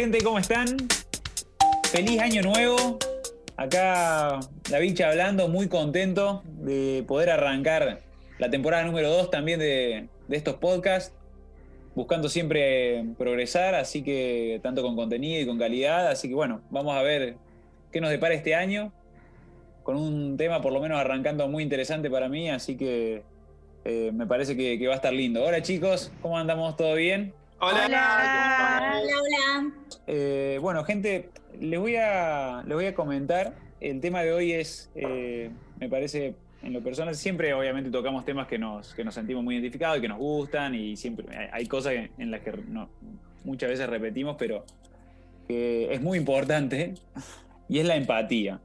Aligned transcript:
gente? 0.00 0.24
¿Cómo 0.24 0.38
están? 0.38 0.78
Feliz 1.92 2.20
año 2.20 2.40
nuevo. 2.40 2.98
Acá 3.58 4.40
la 4.70 4.78
bicha 4.78 5.10
hablando, 5.10 5.46
muy 5.48 5.68
contento 5.68 6.42
de 6.46 7.04
poder 7.06 7.28
arrancar 7.28 8.00
la 8.38 8.48
temporada 8.48 8.82
número 8.84 9.10
2 9.10 9.30
también 9.30 9.60
de, 9.60 10.08
de 10.26 10.36
estos 10.38 10.54
podcasts, 10.54 11.14
buscando 11.94 12.30
siempre 12.30 13.04
progresar, 13.18 13.74
así 13.74 14.02
que 14.02 14.58
tanto 14.62 14.80
con 14.80 14.96
contenido 14.96 15.42
y 15.42 15.46
con 15.46 15.58
calidad. 15.58 16.08
Así 16.08 16.28
que 16.28 16.34
bueno, 16.34 16.62
vamos 16.70 16.96
a 16.96 17.02
ver 17.02 17.36
qué 17.92 18.00
nos 18.00 18.08
depara 18.08 18.32
este 18.32 18.54
año, 18.54 18.94
con 19.82 19.98
un 19.98 20.38
tema 20.38 20.62
por 20.62 20.72
lo 20.72 20.80
menos 20.80 20.98
arrancando 20.98 21.46
muy 21.46 21.62
interesante 21.62 22.08
para 22.08 22.30
mí, 22.30 22.48
así 22.48 22.74
que 22.74 23.22
eh, 23.84 24.12
me 24.14 24.26
parece 24.26 24.56
que, 24.56 24.78
que 24.78 24.86
va 24.86 24.94
a 24.94 24.96
estar 24.96 25.12
lindo. 25.12 25.44
Hola 25.44 25.60
chicos, 25.60 26.10
¿cómo 26.22 26.38
andamos? 26.38 26.74
¿Todo 26.78 26.94
bien? 26.94 27.34
Hola. 27.62 27.84
Hola, 27.86 29.00
hola. 29.02 29.72
Eh, 30.06 30.58
bueno, 30.62 30.82
gente, 30.82 31.28
les 31.60 31.78
voy, 31.78 31.94
a, 31.96 32.62
les 32.66 32.74
voy 32.74 32.86
a 32.86 32.94
comentar. 32.94 33.52
El 33.82 34.00
tema 34.00 34.22
de 34.22 34.32
hoy 34.32 34.52
es, 34.52 34.90
eh, 34.94 35.50
me 35.78 35.90
parece, 35.90 36.36
en 36.62 36.72
lo 36.72 36.82
personal, 36.82 37.14
siempre 37.14 37.52
obviamente 37.52 37.90
tocamos 37.90 38.24
temas 38.24 38.46
que 38.46 38.56
nos, 38.56 38.94
que 38.94 39.04
nos 39.04 39.12
sentimos 39.12 39.44
muy 39.44 39.56
identificados 39.56 39.98
y 39.98 40.00
que 40.00 40.08
nos 40.08 40.16
gustan 40.16 40.74
y 40.74 40.96
siempre 40.96 41.26
hay, 41.36 41.48
hay 41.52 41.66
cosas 41.66 41.92
en 42.16 42.30
las 42.30 42.40
que 42.40 42.52
no, 42.52 42.88
muchas 43.44 43.68
veces 43.68 43.90
repetimos, 43.90 44.36
pero 44.38 44.64
que 45.46 45.92
es 45.92 46.00
muy 46.00 46.16
importante 46.16 46.94
y 47.68 47.78
es 47.78 47.84
la 47.84 47.96
empatía. 47.96 48.58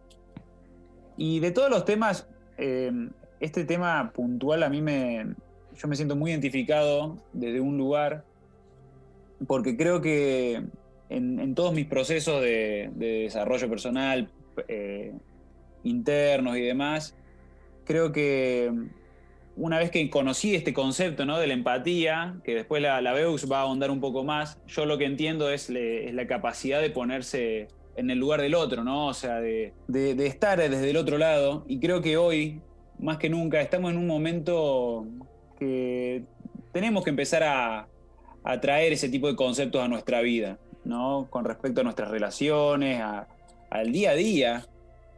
Y 1.17 1.41
de 1.41 1.51
todos 1.51 1.69
los 1.69 1.83
temas, 1.83 2.29
eh, 2.57 2.93
este 3.41 3.65
tema 3.65 4.13
puntual 4.13 4.63
a 4.63 4.69
mí 4.69 4.81
me, 4.81 5.35
yo 5.75 5.87
me 5.89 5.97
siento 5.97 6.15
muy 6.15 6.31
identificado 6.31 7.17
desde 7.33 7.59
un 7.59 7.77
lugar 7.77 8.23
porque 9.47 9.77
creo 9.77 10.01
que 10.01 10.63
en, 11.09 11.55
todos 11.55 11.73
mis 11.73 11.85
procesos 11.85 12.41
de, 12.41 12.89
de 12.95 13.23
desarrollo 13.23 13.69
personal, 13.69 14.29
eh, 14.67 15.13
internos 15.83 16.57
y 16.57 16.61
demás, 16.61 17.15
creo 17.85 18.11
que 18.11 18.71
una 19.55 19.79
vez 19.79 19.91
que 19.91 20.09
conocí 20.09 20.55
este 20.55 20.73
concepto 20.73 21.25
¿no? 21.25 21.39
de 21.39 21.47
la 21.47 21.53
empatía, 21.53 22.37
que 22.43 22.55
después 22.55 22.81
la, 22.81 23.01
la 23.01 23.13
va 23.13 23.57
a 23.57 23.61
ahondar 23.61 23.91
un 23.91 24.01
poco 24.01 24.23
más, 24.23 24.57
yo 24.67 24.85
lo 24.85 24.97
que 24.97 25.05
entiendo 25.05 25.49
es, 25.49 25.69
la 25.69 26.27
capacidad 26.27 26.81
de 26.81 26.89
ponerse 26.89 27.67
en 27.95 28.09
el 28.09 28.19
lugar 28.19 28.41
del 28.41 28.55
otro, 28.55 28.83
¿no? 28.83 29.07
O 29.07 29.13
sea, 29.13 29.39
de 29.39 29.71
estar 29.87 30.57
desde 30.57 30.89
el 30.89 30.97
otro 30.97 31.17
lado. 31.17 31.63
Y 31.67 31.79
creo 31.79 32.01
que 32.01 32.17
hoy, 32.17 32.59
más 32.99 33.17
que 33.17 33.29
nunca, 33.29 33.61
estamos 33.61 33.91
en 33.91 33.97
un 33.97 34.07
momento 34.07 35.05
que 35.57 36.23
tenemos 36.73 37.05
que 37.05 37.11
empezar 37.11 37.43
a, 37.43 37.87
a 38.45 38.61
traer 38.61 38.93
ese 38.93 39.09
tipo 39.09 39.27
de 39.27 39.35
conceptos 39.35 39.81
a 39.81 39.87
nuestra 39.87 40.21
vida, 40.21 40.59
¿no? 40.85 41.27
Con 41.31 41.45
respecto 41.45 41.81
a 41.81 41.83
nuestras 41.83 42.11
relaciones, 42.11 43.01
al 43.71 43.91
día 43.91 44.11
a 44.11 44.13
día, 44.13 44.67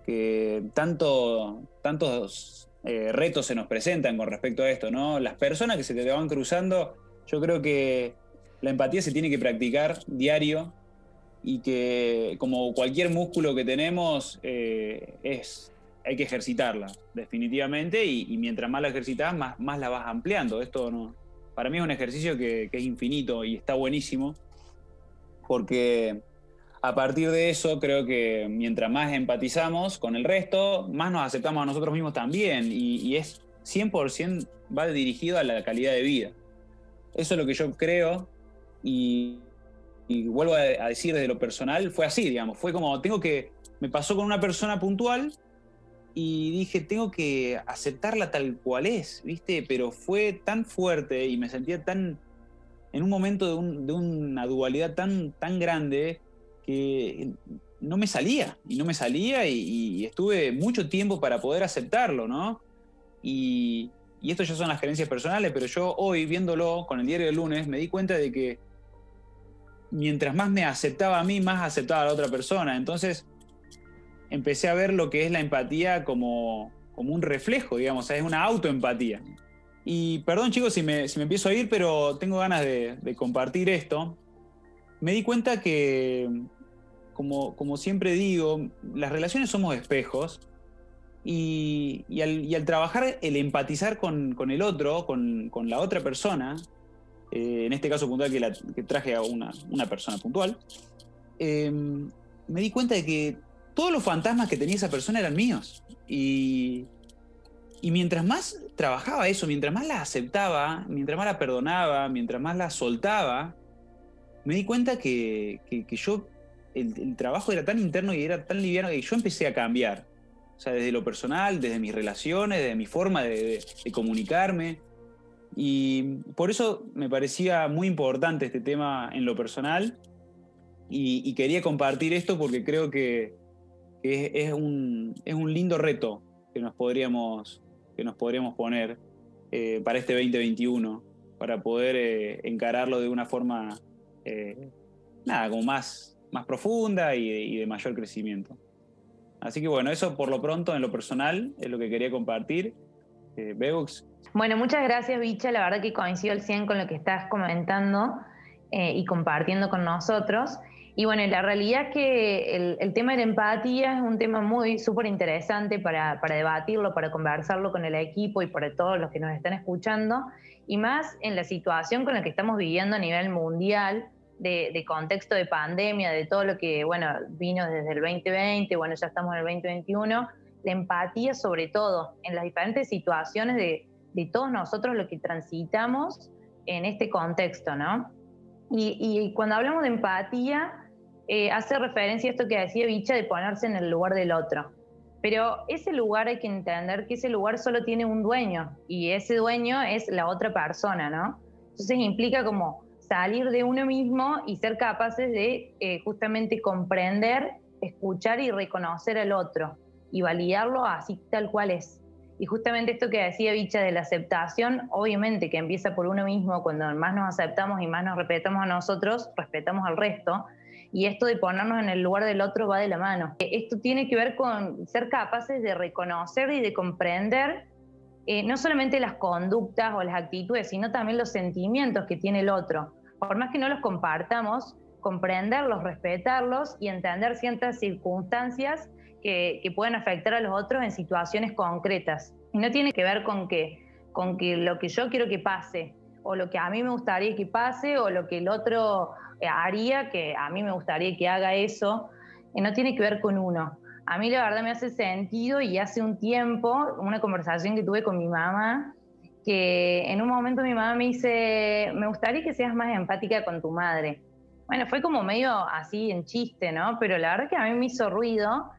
que 0.06 0.64
tanto, 0.74 1.62
tantos 1.84 2.70
eh, 2.86 3.12
retos 3.12 3.46
se 3.46 3.54
nos 3.54 3.68
presentan 3.68 4.16
con 4.18 4.30
respecto 4.30 4.64
a 4.64 4.70
esto, 4.70 4.90
¿no? 4.92 5.20
Las 5.20 5.34
personas 5.34 5.76
que 5.76 5.84
se 5.84 5.94
te 5.94 6.10
van 6.10 6.30
cruzando, 6.30 6.96
yo 7.28 7.42
creo 7.42 7.62
que 7.62 8.14
la 8.62 8.70
empatía 8.70 9.02
se 9.02 9.12
tiene 9.12 9.30
que 9.30 9.38
practicar 9.38 10.00
diario 10.08 10.72
y 11.44 11.60
que 11.60 12.38
como 12.40 12.74
cualquier 12.74 13.10
músculo 13.10 13.54
que 13.54 13.66
tenemos 13.66 14.40
eh, 14.42 15.16
es 15.22 15.72
hay 16.06 16.16
que 16.16 16.24
ejercitarla 16.24 16.88
definitivamente 17.14 18.06
y, 18.06 18.26
y, 18.30 18.38
mientras 18.38 18.70
más 18.70 18.82
la 18.82 18.88
ejercitas 18.88 19.36
más, 19.36 19.60
más 19.60 19.78
la 19.78 19.90
vas 19.90 20.08
ampliando 20.08 20.62
esto 20.62 20.90
no 20.90 21.14
para 21.58 21.72
mí 21.72 21.80
es 21.80 21.84
un 21.84 21.90
ejercicio 21.90 22.38
que, 22.38 22.70
es 22.72 22.84
infinito 22.84 23.44
y 23.44 23.56
está 23.56 23.74
buenísimo 23.74 24.36
porque 25.48 26.22
a 26.84 26.94
partir 26.94 27.32
de 27.32 27.50
eso 27.50 27.80
creo 27.80 28.06
que 28.06 28.46
mientras 28.48 28.92
más 28.92 29.12
empatizamos 29.12 29.98
con 29.98 30.16
el 30.16 30.24
resto 30.24 30.88
más 30.88 31.12
nos 31.12 31.26
aceptamos 31.26 31.64
a 31.64 31.66
nosotros 31.66 31.96
mismos 31.96 32.14
también 32.14 32.72
y, 32.72 32.98
y 32.98 33.16
es 33.16 33.42
100% 33.66 34.48
va 34.78 34.86
dirigido 34.86 35.40
a 35.40 35.44
la 35.44 35.64
calidad 35.64 35.94
de 35.94 36.04
vida. 36.04 36.32
Eso 37.16 37.34
es 37.34 37.40
lo 37.40 37.48
que 37.48 37.56
yo 37.56 37.72
creo 37.72 38.28
y, 38.84 39.40
vuelvo 40.28 40.54
a, 40.54 40.60
decir 40.60 41.16
desde 41.16 41.28
lo 41.28 41.40
personal, 41.40 41.90
fue 41.90 42.06
así, 42.06 42.30
digamos, 42.30 42.60
fue 42.60 42.72
como, 42.72 43.02
tengo 43.02 43.20
que, 43.20 43.52
me 43.80 43.90
pasó 43.90 44.16
con 44.16 44.26
una 44.26 44.40
persona 44.40 44.80
puntual 44.80 45.34
y 46.20 46.50
dije, 46.50 46.82
tengo 46.82 47.12
que 47.12 47.62
aceptarla 47.68 48.32
tal 48.32 48.58
cual 48.58 48.88
es, 48.88 49.22
¿viste? 49.24 49.64
Pero 49.68 49.92
fue 49.92 50.34
tan 50.34 50.66
fuerte 50.66 51.28
y 51.28 51.38
me 51.38 51.48
sentía 51.48 51.84
tan, 51.84 52.18
en 52.92 53.04
un 53.04 53.10
momento 53.12 53.46
de, 53.46 53.54
un, 53.54 53.86
de 53.86 53.94
una 53.94 54.48
dualidad 54.48 54.96
tan, 54.96 55.32
tan 55.34 55.60
grande 55.60 56.20
que 56.66 57.34
no 57.82 57.98
me 57.98 58.08
salía, 58.08 58.58
y 58.68 58.78
no 58.78 58.86
me 58.86 58.96
salía 58.96 59.46
y, 59.46 59.60
y 59.60 60.06
estuve 60.06 60.52
mucho 60.52 60.90
tiempo 60.90 61.20
para 61.20 61.40
poder 61.40 61.62
aceptarlo, 61.62 62.28
¿no? 62.28 62.62
Y, 63.22 63.92
y 64.20 64.32
esto 64.32 64.42
ya 64.42 64.56
son 64.56 64.70
las 64.70 64.80
creencias 64.80 65.08
personales, 65.08 65.52
pero 65.54 65.68
yo 65.68 65.94
hoy, 66.00 66.26
viéndolo 66.26 66.88
con 66.88 67.00
el 67.00 67.06
diario 67.06 67.28
del 67.28 67.36
lunes, 67.36 67.68
me 67.68 67.78
di 67.78 67.90
cuenta 67.90 68.18
de 68.18 68.32
que 68.32 68.58
mientras 69.92 70.34
más 70.34 70.50
me 70.50 70.66
aceptaba 70.66 71.20
a 71.20 71.24
mí, 71.24 71.42
más 71.42 71.62
aceptaba 71.62 72.02
a 72.02 72.06
la 72.06 72.14
otra 72.14 72.28
persona. 72.28 72.76
Entonces 72.76 73.28
empecé 74.30 74.68
a 74.68 74.74
ver 74.74 74.94
lo 74.94 75.10
que 75.10 75.26
es 75.26 75.32
la 75.32 75.40
empatía 75.40 76.04
como, 76.04 76.72
como 76.96 77.14
un 77.14 77.22
reflejo, 77.22 77.78
digamos, 77.78 78.06
o 78.06 78.08
sea, 78.08 78.18
es 78.18 78.24
una 78.24 78.44
autoempatía. 78.44 79.22
Y 79.86 80.20
perdón 80.20 80.52
chicos 80.52 80.74
si 80.74 80.84
me, 80.84 81.08
si 81.08 81.18
me 81.20 81.24
empiezo 81.24 81.50
a 81.50 81.54
ir, 81.54 81.70
pero 81.70 82.18
tengo 82.18 82.40
ganas 82.40 82.62
de, 82.62 82.98
de, 83.02 83.16
compartir 83.16 83.70
esto. 83.70 84.18
Me 85.00 85.14
di 85.14 85.24
cuenta 85.24 85.62
que, 85.62 86.30
como, 87.14 87.56
como 87.56 87.78
siempre 87.78 88.12
digo, 88.14 88.68
las 88.94 89.12
relaciones 89.12 89.50
somos 89.50 89.76
espejos 89.76 90.42
y, 91.24 92.04
y, 92.10 92.22
al, 92.22 92.44
y 92.44 92.56
al, 92.56 92.66
trabajar 92.66 93.18
el 93.22 93.36
empatizar 93.38 93.98
con, 93.98 94.34
con 94.36 94.52
el 94.52 94.62
otro, 94.62 95.06
con, 95.06 95.50
con 95.50 95.70
la 95.70 95.80
otra 95.80 96.02
persona, 96.02 96.58
eh, 97.32 97.66
en 97.66 97.74
este 97.74 97.90
caso 97.90 98.08
puntual 98.08 98.32
que, 98.32 98.40
la, 98.40 98.52
que 98.76 98.84
traje 98.84 99.16
a 99.16 99.22
una, 99.22 99.52
una 99.70 99.86
persona 99.86 100.18
puntual, 100.18 100.58
eh, 101.40 101.72
me 102.48 102.62
di 102.62 102.72
cuenta 102.72 102.96
de 102.96 103.06
que 103.06 103.38
todos 103.78 103.92
los 103.92 104.02
fantasmas 104.02 104.50
que 104.50 104.58
tenía 104.58 104.74
esa 104.74 104.90
persona 104.90 105.20
eran 105.20 105.36
míos. 105.36 105.84
Y, 106.08 106.86
y, 107.80 107.92
mientras 107.92 108.26
más 108.26 108.58
trabajaba 108.76 109.28
eso, 109.28 109.46
mientras 109.46 109.72
más 109.72 109.86
la 109.86 110.02
aceptaba, 110.02 110.84
mientras 110.90 111.16
más 111.16 111.28
la 111.28 111.38
perdonaba, 111.38 112.10
mientras 112.10 112.42
más 112.42 112.58
la 112.58 112.72
soltaba, 112.72 113.54
me 114.46 114.56
di 114.56 114.66
cuenta 114.66 114.98
que, 114.98 115.60
que, 115.70 115.96
yo, 115.96 116.28
el, 116.74 117.16
trabajo 117.16 117.52
era 117.52 117.66
tan 117.66 117.78
interno 117.78 118.16
y 118.16 118.24
era 118.24 118.48
tan 118.48 118.64
liviano 118.64 118.90
que 118.90 119.00
yo 119.00 119.16
empecé 119.16 119.46
a 119.46 119.54
cambiar. 119.54 120.08
O 120.58 120.60
sea, 120.60 120.74
desde 120.74 120.92
lo 120.92 121.04
personal, 121.04 121.62
desde 121.62 121.78
mis 121.78 121.94
relaciones, 121.94 122.58
desde 122.58 122.74
mi 122.74 122.88
forma 122.88 123.22
de, 123.22 123.64
de, 123.86 123.92
comunicarme. 123.92 124.80
Y 125.56 126.16
por 126.36 126.50
eso 126.50 126.88
me 126.96 127.10
parecía 127.10 127.68
muy 127.68 127.86
importante 127.86 128.48
este 128.48 128.60
tema 128.60 129.12
en 129.14 129.24
lo 129.24 129.36
personal 129.36 130.00
y 130.90 131.32
quería 131.36 131.62
compartir 131.62 132.14
esto 132.14 132.40
porque 132.40 132.64
creo 132.64 132.90
que, 132.90 133.36
que 134.02 134.32
es, 134.34 134.54
un, 134.54 135.16
es, 135.26 135.34
un, 135.34 135.54
lindo 135.54 135.78
reto 135.78 136.22
que 136.54 136.60
nos 136.60 136.74
podríamos, 136.74 137.62
que 137.96 138.04
nos 138.04 138.16
podríamos 138.16 138.56
poner 138.56 138.98
eh, 139.52 139.82
para 139.84 140.00
este 140.00 140.14
2021, 140.14 141.04
para 141.38 141.62
poder 141.62 141.96
eh, 141.96 142.42
encararlo 142.44 143.00
de 143.00 143.10
una 143.10 143.26
forma, 143.26 143.78
eh, 144.26 144.70
nada, 145.26 145.50
como 145.50 145.64
más, 145.64 146.18
más 146.32 146.46
profunda 146.46 147.16
y 147.16 147.58
de, 147.58 147.66
mayor 147.68 147.94
crecimiento. 147.96 148.58
Así 149.40 149.62
que 149.62 149.68
bueno, 149.68 149.92
eso 149.92 150.16
por 150.16 150.30
lo 150.30 150.42
pronto 150.42 150.76
en 150.76 150.82
lo 150.82 150.92
personal 150.92 151.54
es 151.60 151.70
lo 151.70 151.78
que 151.78 151.90
quería 151.90 152.10
compartir. 152.10 152.74
Eh, 153.38 153.56
bueno, 154.34 154.58
muchas 154.58 154.84
gracias, 154.84 155.20
Bicha. 155.20 155.52
La 155.52 155.64
verdad 155.64 155.82
que 155.82 155.94
coincido 155.94 156.34
al 156.34 156.42
100 156.42 156.66
con 156.66 156.78
lo 156.78 156.88
que 156.88 156.96
estás 156.96 157.30
comentando 157.30 158.16
eh, 158.72 158.94
y 158.96 159.06
compartiendo 159.06 159.70
con 159.70 159.86
nosotros. 159.86 160.58
Y 160.98 161.06
bueno, 161.06 161.26
la 161.28 161.42
realidad 161.42 161.84
es 161.84 161.94
que 161.94 162.56
el, 162.56 162.78
el 162.82 162.94
tema 162.94 163.12
de 163.14 163.20
la 163.20 163.24
empatía 163.24 163.98
es 163.98 164.02
un 164.02 164.18
tema 164.18 164.42
muy 164.42 164.80
súper 164.80 165.06
interesante 165.06 165.80
para, 165.80 166.20
para, 166.20 166.36
debatirlo, 166.36 166.94
para 166.94 167.12
conversarlo 167.12 167.72
con 167.72 167.86
el 167.86 167.96
equipo 167.96 168.42
y 168.42 168.48
para 168.48 168.76
todos 168.76 169.00
los 169.00 169.12
que 169.12 169.20
nos 169.20 169.32
están 169.32 169.54
escuchando. 169.54 170.26
Y 170.66 170.78
más 170.78 171.16
en 171.22 171.36
la 171.36 171.44
situación 171.44 172.04
con 172.04 172.16
la 172.16 172.24
que 172.24 172.30
estamos 172.30 172.58
viviendo 172.58 172.96
a 172.96 173.00
nivel 173.00 173.30
mundial, 173.30 174.08
de, 174.40 174.72
de 174.74 174.86
contexto 174.86 175.36
de 175.36 175.46
pandemia, 175.46 176.12
de 176.12 176.26
todo 176.26 176.44
lo 176.44 176.58
que, 176.58 176.84
bueno, 176.84 177.08
vino 177.30 177.66
desde 177.70 177.92
el 177.92 178.02
2020, 178.02 178.76
bueno, 178.76 178.96
ya 178.96 179.08
estamos 179.08 179.34
en 179.34 179.40
el 179.40 179.46
2021. 179.46 180.28
La 180.64 180.72
empatía 180.72 181.34
sobre 181.34 181.70
todo 181.70 182.16
en 182.24 182.36
las 182.36 182.44
diferentes 182.44 182.90
situaciones 182.90 183.56
de 183.56 183.88
de 184.18 184.26
todos 184.26 184.52
nosotros 184.52 184.96
lo 184.96 185.08
que 185.08 185.20
transitamos 185.20 186.32
en 186.66 186.86
este 186.86 187.08
contexto, 187.08 187.76
¿no? 187.76 188.10
Y, 188.72 188.98
y 189.00 189.32
cuando 189.34 189.56
hablamos 189.56 189.84
de 189.84 189.90
empatía, 189.90 190.74
eh, 191.28 191.52
hace 191.52 191.78
referencia 191.78 192.30
a 192.30 192.32
esto 192.32 192.48
que 192.48 192.58
decía 192.58 192.86
Bicha 192.86 193.14
de 193.16 193.24
ponerse 193.24 193.68
en 193.68 193.76
el 193.76 193.90
lugar 193.90 194.14
del 194.14 194.32
otro. 194.32 194.72
Pero 195.22 195.58
ese 195.68 195.92
lugar 195.94 196.28
hay 196.28 196.40
que 196.40 196.48
entender 196.48 197.08
que 197.08 197.16
ese 197.16 197.30
lugar 197.30 197.58
solo 197.58 197.84
tiene 197.84 198.06
un 198.06 198.24
dueño 198.24 198.78
y 198.88 199.12
ese 199.12 199.36
dueño 199.36 199.82
es 199.82 200.08
la 200.08 200.28
otra 200.28 200.54
persona, 200.54 201.10
¿no? 201.10 201.40
Entonces 201.72 201.98
implica 201.98 202.44
como 202.46 202.84
salir 203.00 203.50
de 203.50 203.64
uno 203.64 203.86
mismo 203.86 204.38
y 204.46 204.58
ser 204.58 204.78
capaces 204.78 205.32
de 205.32 205.74
eh, 205.80 206.02
justamente 206.04 206.62
comprender, 206.62 207.54
escuchar 207.82 208.40
y 208.40 208.52
reconocer 208.52 209.18
al 209.18 209.32
otro 209.32 209.78
y 210.12 210.22
validarlo 210.22 210.86
así 210.86 211.20
tal 211.30 211.52
cual 211.52 211.72
es. 211.72 212.02
Y 212.40 212.46
justamente 212.46 212.92
esto 212.92 213.10
que 213.10 213.24
decía 213.24 213.54
Bicha 213.54 213.82
de 213.82 213.92
la 213.92 214.02
aceptación, 214.02 214.88
obviamente 214.92 215.50
que 215.50 215.58
empieza 215.58 215.96
por 215.96 216.06
uno 216.06 216.24
mismo, 216.26 216.62
cuando 216.62 216.94
más 216.94 217.16
nos 217.16 217.28
aceptamos 217.28 217.82
y 217.82 217.88
más 217.88 218.04
nos 218.04 218.16
respetamos 218.16 218.64
a 218.64 218.68
nosotros, 218.68 219.32
respetamos 219.36 219.88
al 219.88 219.98
resto. 219.98 220.46
Y 220.92 221.06
esto 221.06 221.26
de 221.26 221.38
ponernos 221.38 221.80
en 221.80 221.90
el 221.90 222.02
lugar 222.02 222.24
del 222.24 222.42
otro 222.42 222.68
va 222.68 222.80
de 222.80 222.88
la 222.88 222.98
mano. 222.98 223.36
Esto 223.40 223.80
tiene 223.80 224.08
que 224.08 224.16
ver 224.16 224.36
con 224.36 224.88
ser 224.88 225.10
capaces 225.10 225.62
de 225.62 225.76
reconocer 225.76 226.52
y 226.52 226.62
de 226.62 226.74
comprender 226.74 227.66
eh, 228.30 228.44
no 228.44 228.58
solamente 228.58 229.00
las 229.00 229.14
conductas 229.14 229.94
o 229.96 230.04
las 230.04 230.16
actitudes, 230.16 230.70
sino 230.70 230.92
también 230.92 231.18
los 231.18 231.32
sentimientos 231.32 232.06
que 232.08 232.18
tiene 232.18 232.42
el 232.42 232.50
otro. 232.50 232.94
Por 233.20 233.38
más 233.38 233.52
que 233.52 233.58
no 233.58 233.70
los 233.70 233.80
compartamos, 233.80 234.76
comprenderlos, 235.00 235.82
respetarlos 235.84 236.76
y 236.82 236.90
entender 236.90 237.38
ciertas 237.38 237.80
circunstancias 237.80 238.90
que, 239.24 239.62
pueden 239.76 239.96
afectar 239.96 240.34
a 240.34 240.42
los 240.42 240.52
otros 240.52 240.84
en 240.84 240.92
situaciones 240.92 241.54
concretas. 241.54 242.34
Y 242.52 242.58
no 242.60 242.70
tiene 242.72 242.92
que 242.92 243.04
ver 243.04 243.24
con 243.24 243.48
que, 243.48 243.86
con 244.12 244.38
que 244.38 244.58
lo 244.58 244.78
que 244.78 244.90
yo 244.90 245.10
quiero 245.10 245.30
que 245.30 245.40
pase, 245.40 245.94
o 246.24 246.36
lo 246.36 246.50
que 246.50 246.58
a 246.58 246.70
mí 246.70 246.84
me 246.84 246.90
gustaría 246.90 247.34
que 247.36 247.46
pase, 247.46 247.98
o 247.98 248.10
lo 248.10 248.28
que 248.28 248.40
el 248.40 248.50
otro 248.50 249.12
haría, 249.42 250.10
que 250.10 250.36
a 250.36 250.50
mí 250.50 250.64
me 250.64 250.72
gustaría 250.72 251.16
que 251.18 251.28
haga 251.28 251.54
eso, 251.54 252.10
y 252.56 252.62
no 252.62 252.74
tiene 252.74 252.96
que 252.96 253.02
ver 253.02 253.20
con 253.20 253.38
uno. 253.38 253.78
A 254.06 254.18
mí 254.18 254.30
la 254.30 254.44
verdad 254.44 254.64
me 254.64 254.72
hace 254.72 254.90
sentido 254.90 255.60
y 255.60 255.78
hace 255.78 256.02
un 256.02 256.18
tiempo, 256.18 256.74
una 257.00 257.20
conversación 257.20 257.76
que 257.76 257.84
tuve 257.84 258.04
con 258.04 258.18
mi 258.18 258.28
mamá, 258.28 258.94
que 259.46 260.04
en 260.12 260.22
un 260.22 260.30
momento 260.30 260.62
mi 260.62 260.74
mamá 260.74 260.96
me 260.96 261.06
dice, 261.06 261.92
me 261.94 262.08
gustaría 262.08 262.44
que 262.44 262.54
seas 262.54 262.74
más 262.74 262.96
empática 262.96 263.44
con 263.44 263.62
tu 263.62 263.72
madre. 263.72 264.22
Bueno, 264.68 264.86
fue 264.88 265.02
como 265.02 265.24
medio 265.24 265.54
así 265.54 266.12
en 266.12 266.26
chiste, 266.26 266.72
¿no? 266.72 266.98
Pero 267.00 267.18
la 267.18 267.32
verdad 267.32 267.50
que 267.50 267.56
a 267.56 267.64
mí 267.64 267.74
me 267.74 267.86
hizo 267.86 268.10
ruido 268.10 268.70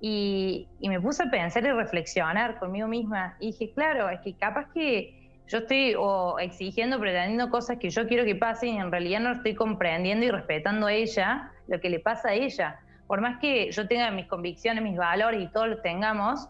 y, 0.00 0.68
me 0.80 1.00
puse 1.00 1.24
a 1.24 1.30
pensar 1.30 1.64
y 1.64 1.70
reflexionar 1.70 2.58
conmigo 2.58 2.86
misma. 2.86 3.36
Y 3.40 3.46
dije, 3.46 3.72
claro, 3.72 4.08
es 4.08 4.20
que 4.20 4.36
capaz 4.36 4.66
que 4.72 5.15
yo 5.46 5.58
estoy 5.58 5.94
o 5.96 6.38
exigiendo, 6.38 6.98
pretendiendo 6.98 7.50
cosas 7.50 7.78
que 7.78 7.90
yo 7.90 8.06
quiero 8.08 8.24
que 8.24 8.34
pasen 8.34 8.74
y 8.74 8.78
en 8.78 8.90
realidad 8.90 9.20
no 9.20 9.32
estoy 9.32 9.54
comprendiendo 9.54 10.26
y 10.26 10.30
respetando 10.30 10.86
a 10.86 10.92
ella 10.92 11.52
lo 11.68 11.80
que 11.80 11.90
le 11.90 12.00
pasa 12.00 12.30
a 12.30 12.34
ella. 12.34 12.80
Por 13.06 13.20
más 13.20 13.38
que 13.38 13.70
yo 13.70 13.86
tenga 13.86 14.10
mis 14.10 14.26
convicciones, 14.26 14.82
mis 14.82 14.96
valores 14.96 15.40
y 15.40 15.46
todos 15.48 15.68
los 15.68 15.82
tengamos, 15.82 16.48